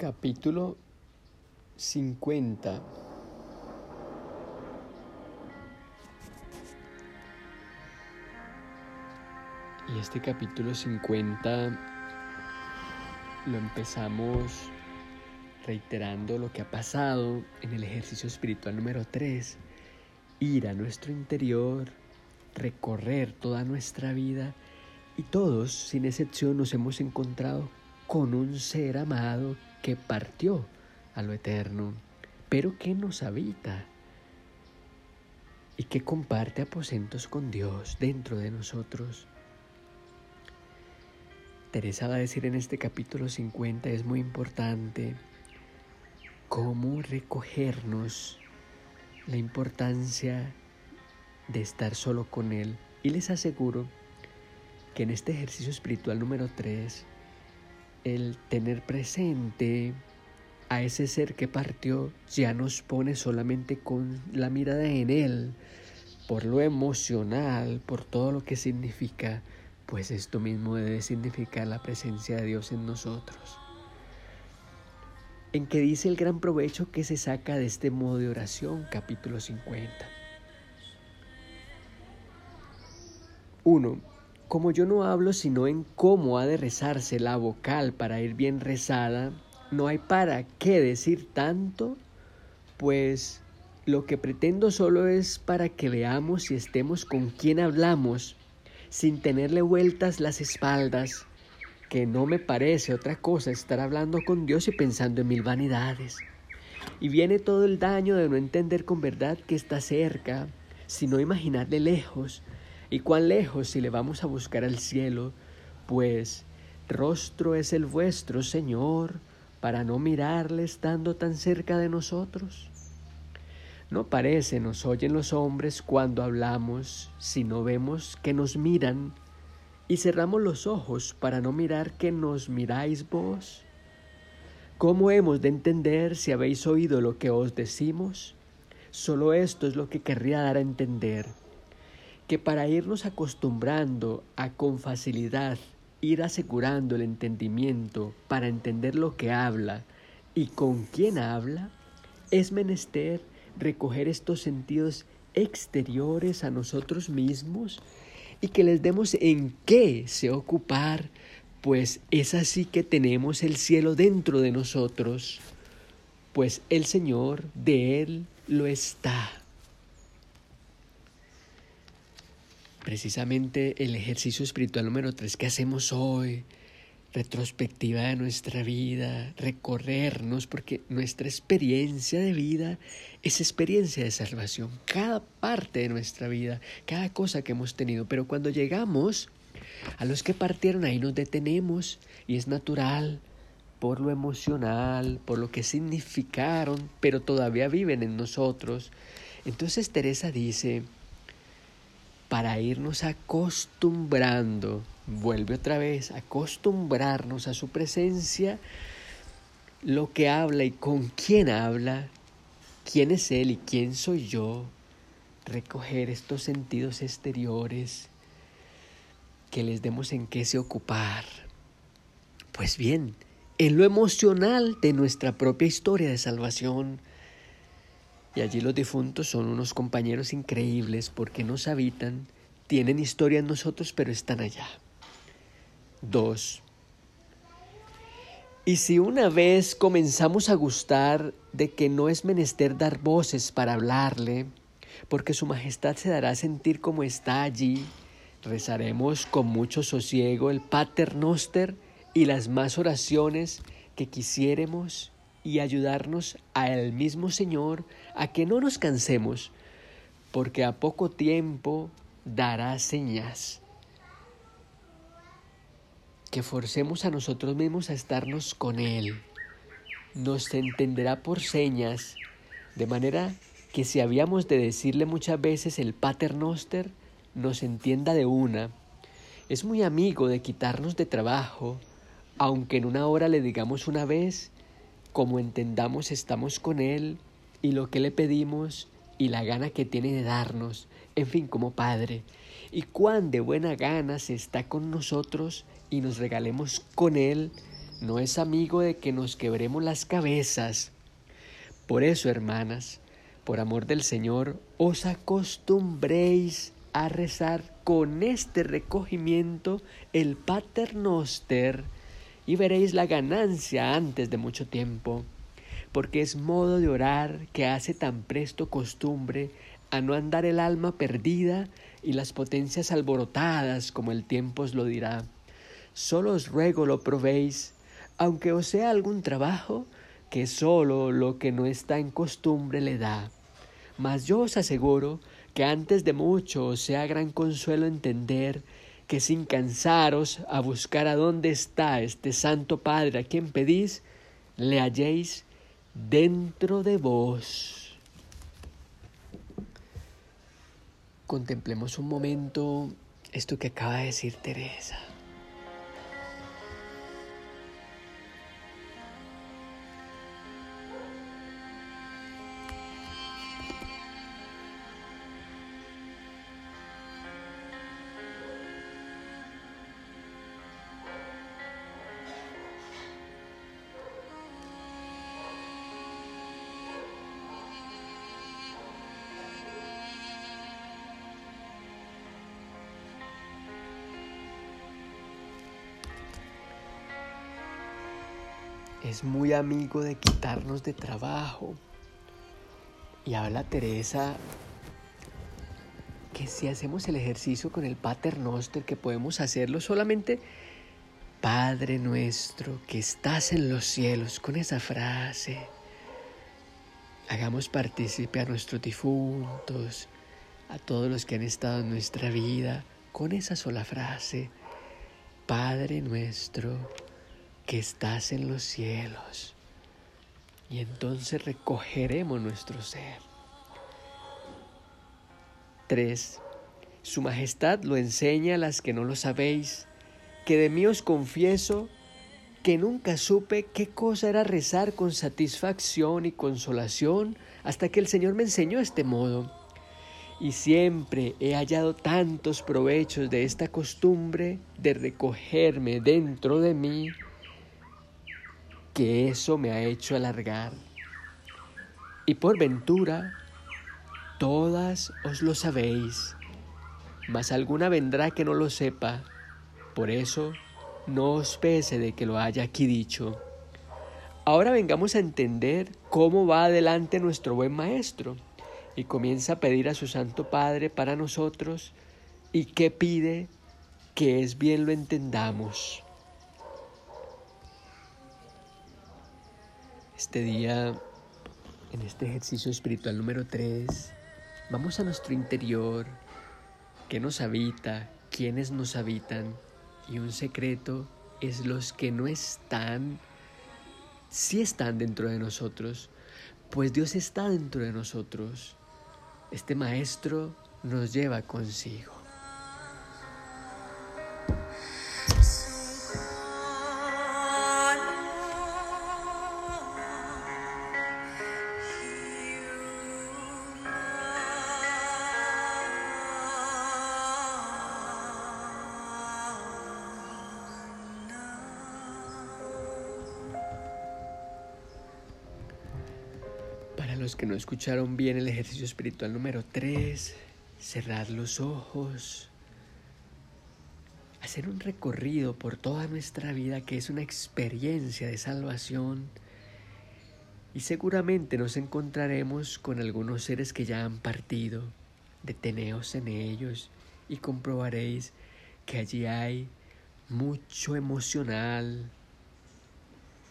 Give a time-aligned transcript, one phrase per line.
[0.00, 0.78] Capítulo
[1.76, 2.82] 50
[9.94, 11.78] Y este capítulo 50
[13.44, 14.70] lo empezamos
[15.66, 19.58] reiterando lo que ha pasado en el ejercicio espiritual número 3,
[20.38, 21.90] ir a nuestro interior,
[22.54, 24.54] recorrer toda nuestra vida
[25.18, 27.68] y todos, sin excepción, nos hemos encontrado
[28.06, 30.66] con un ser amado que partió
[31.14, 31.94] a lo eterno,
[32.48, 33.84] pero que nos habita
[35.76, 39.26] y que comparte aposentos con Dios dentro de nosotros.
[41.70, 45.14] Teresa va a decir en este capítulo 50, es muy importante,
[46.48, 48.40] cómo recogernos
[49.28, 50.52] la importancia
[51.46, 52.76] de estar solo con Él.
[53.04, 53.86] Y les aseguro
[54.94, 57.06] que en este ejercicio espiritual número 3,
[58.04, 59.92] el tener presente
[60.68, 65.52] a ese ser que partió ya nos pone solamente con la mirada en Él,
[66.28, 69.42] por lo emocional, por todo lo que significa,
[69.86, 73.58] pues esto mismo debe significar la presencia de Dios en nosotros.
[75.52, 79.40] En que dice el gran provecho que se saca de este modo de oración, capítulo
[79.40, 79.90] 50.
[83.64, 84.00] 1.
[84.50, 88.58] Como yo no hablo sino en cómo ha de rezarse la vocal para ir bien
[88.58, 89.30] rezada,
[89.70, 91.96] no hay para qué decir tanto,
[92.76, 93.42] pues
[93.86, 98.34] lo que pretendo solo es para que veamos y estemos con quien hablamos,
[98.88, 101.26] sin tenerle vueltas las espaldas,
[101.88, 106.16] que no me parece otra cosa estar hablando con Dios y pensando en mil vanidades.
[106.98, 110.48] Y viene todo el daño de no entender con verdad que está cerca,
[110.88, 112.42] sino imaginarle lejos,
[112.90, 115.32] y cuán lejos si le vamos a buscar al cielo,
[115.86, 116.44] pues
[116.88, 119.20] rostro es el vuestro, Señor,
[119.60, 122.68] para no mirarle estando tan cerca de nosotros?
[123.90, 129.14] No parece nos oyen los hombres cuando hablamos, si no vemos que nos miran
[129.88, 133.62] y cerramos los ojos para no mirar que nos miráis vos.
[134.78, 138.36] ¿Cómo hemos de entender si habéis oído lo que os decimos?
[138.92, 141.26] Solo esto es lo que querría dar a entender,
[142.30, 145.58] que para irnos acostumbrando a con facilidad
[146.00, 149.82] ir asegurando el entendimiento para entender lo que habla
[150.36, 151.70] y con quién habla,
[152.30, 153.20] es menester
[153.58, 157.82] recoger estos sentidos exteriores a nosotros mismos
[158.40, 161.10] y que les demos en qué se ocupar,
[161.62, 165.40] pues es así que tenemos el cielo dentro de nosotros,
[166.32, 169.39] pues el Señor de Él lo está.
[172.84, 176.44] Precisamente el ejercicio espiritual número tres que hacemos hoy,
[177.12, 182.78] retrospectiva de nuestra vida, recorrernos, porque nuestra experiencia de vida
[183.22, 188.26] es experiencia de salvación, cada parte de nuestra vida, cada cosa que hemos tenido, pero
[188.26, 189.28] cuando llegamos
[189.98, 193.20] a los que partieron ahí nos detenemos y es natural
[193.78, 198.90] por lo emocional, por lo que significaron, pero todavía viven en nosotros.
[199.44, 200.82] Entonces Teresa dice,
[202.30, 208.60] para irnos acostumbrando, vuelve otra vez, acostumbrarnos a su presencia,
[209.82, 212.06] lo que habla y con quién habla,
[212.90, 214.64] quién es Él y quién soy yo,
[215.44, 218.08] recoger estos sentidos exteriores,
[219.50, 221.24] que les demos en qué se ocupar.
[222.52, 223.16] Pues bien,
[223.58, 227.00] en lo emocional de nuestra propia historia de salvación,
[228.34, 232.26] y allí los difuntos son unos compañeros increíbles porque nos habitan,
[232.66, 234.66] tienen historia en nosotros, pero están allá.
[236.02, 236.62] Dos.
[238.64, 243.72] Y si una vez comenzamos a gustar de que no es menester dar voces para
[243.72, 244.46] hablarle,
[245.08, 247.84] porque su majestad se dará a sentir como está allí,
[248.42, 251.74] rezaremos con mucho sosiego el Pater Noster
[252.14, 253.62] y las más oraciones
[253.96, 255.10] que quisiéremos
[255.42, 257.84] y ayudarnos al mismo Señor
[258.14, 259.50] a que no nos cansemos,
[260.32, 261.90] porque a poco tiempo
[262.24, 263.60] dará señas.
[266.30, 269.20] Que forcemos a nosotros mismos a estarnos con Él.
[270.14, 272.16] Nos entenderá por señas,
[272.76, 273.34] de manera
[273.72, 276.90] que si habíamos de decirle muchas veces el Pater Noster,
[277.34, 278.70] nos entienda de una.
[279.48, 281.78] Es muy amigo de quitarnos de trabajo,
[282.38, 284.50] aunque en una hora le digamos una vez
[285.12, 287.18] como entendamos estamos con Él
[287.62, 291.72] y lo que le pedimos y la gana que tiene de darnos, en fin, como
[291.72, 292.22] Padre.
[292.72, 297.50] Y cuán de buena gana se está con nosotros y nos regalemos con Él
[298.00, 300.90] no es amigo de que nos quebremos las cabezas.
[301.86, 303.00] Por eso, hermanas,
[303.44, 309.82] por amor del Señor, os acostumbréis a rezar con este recogimiento
[310.12, 311.84] el Paternoster
[312.46, 315.24] y veréis la ganancia antes de mucho tiempo,
[315.92, 319.50] porque es modo de orar que hace tan presto costumbre
[319.90, 321.68] a no andar el alma perdida
[322.02, 325.24] y las potencias alborotadas como el tiempo os lo dirá.
[325.92, 327.74] Solo os ruego lo probéis,
[328.18, 329.86] aunque os sea algún trabajo,
[330.30, 333.30] que solo lo que no está en costumbre le da.
[333.98, 335.18] Mas yo os aseguro
[335.54, 338.62] que antes de mucho os sea gran consuelo entender
[339.08, 344.04] que sin cansaros a buscar a dónde está este Santo Padre a quien pedís,
[344.56, 345.44] le halléis
[345.94, 347.98] dentro de vos.
[351.26, 352.90] Contemplemos un momento
[353.32, 354.98] esto que acaba de decir Teresa.
[389.10, 391.74] Es muy amigo de quitarnos de trabajo.
[393.24, 394.36] Y habla Teresa
[396.32, 400.38] que si hacemos el ejercicio con el Pater Noster, que podemos hacerlo solamente
[401.40, 405.58] Padre nuestro que estás en los cielos, con esa frase.
[407.28, 410.08] Hagamos partícipe a nuestros difuntos,
[410.68, 414.50] a todos los que han estado en nuestra vida, con esa sola frase.
[415.46, 416.78] Padre nuestro
[417.70, 419.54] que estás en los cielos.
[420.68, 423.18] Y entonces recogeremos nuestro ser.
[425.86, 426.40] 3.
[427.02, 429.86] Su Majestad lo enseña a las que no lo sabéis,
[430.46, 431.88] que de mí os confieso
[432.64, 438.34] que nunca supe qué cosa era rezar con satisfacción y consolación hasta que el Señor
[438.34, 439.48] me enseñó este modo.
[440.40, 447.10] Y siempre he hallado tantos provechos de esta costumbre de recogerme dentro de mí
[449.00, 450.74] que eso me ha hecho alargar.
[452.26, 453.32] Y por ventura,
[454.38, 456.36] todas os lo sabéis,
[457.26, 459.24] mas alguna vendrá que no lo sepa,
[459.94, 460.52] por eso
[461.06, 463.40] no os pese de que lo haya aquí dicho.
[464.44, 468.36] Ahora vengamos a entender cómo va adelante nuestro buen Maestro
[468.96, 471.94] y comienza a pedir a su Santo Padre para nosotros
[472.52, 473.48] y qué pide
[474.14, 476.04] que es bien lo entendamos.
[480.20, 480.88] Este día,
[481.92, 484.12] en este ejercicio espiritual número 3,
[484.68, 486.06] vamos a nuestro interior,
[487.08, 489.56] qué nos habita, quiénes nos habitan,
[490.10, 491.08] y un secreto
[491.40, 493.18] es los que no están,
[494.28, 496.10] sí están dentro de nosotros,
[496.68, 498.76] pues Dios está dentro de nosotros.
[499.50, 502.19] Este Maestro nos lleva consigo.
[527.20, 530.34] Los que no escucharon bien el ejercicio espiritual número 3,
[530.78, 532.48] cerrar los ojos,
[534.40, 539.28] hacer un recorrido por toda nuestra vida que es una experiencia de salvación
[540.72, 544.82] y seguramente nos encontraremos con algunos seres que ya han partido.
[545.42, 546.88] Deteneos en ellos
[547.28, 548.32] y comprobaréis
[548.86, 549.68] que allí hay
[550.30, 552.10] mucho emocional.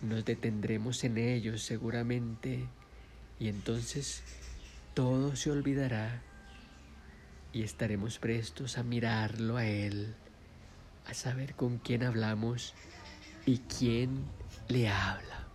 [0.00, 2.66] Nos detendremos en ellos seguramente
[3.40, 4.22] y entonces
[4.94, 6.22] todo se olvidará
[7.52, 10.14] y estaremos prestos a mirarlo a Él,
[11.06, 12.74] a saber con quién hablamos
[13.46, 14.24] y quién
[14.68, 15.47] le habla.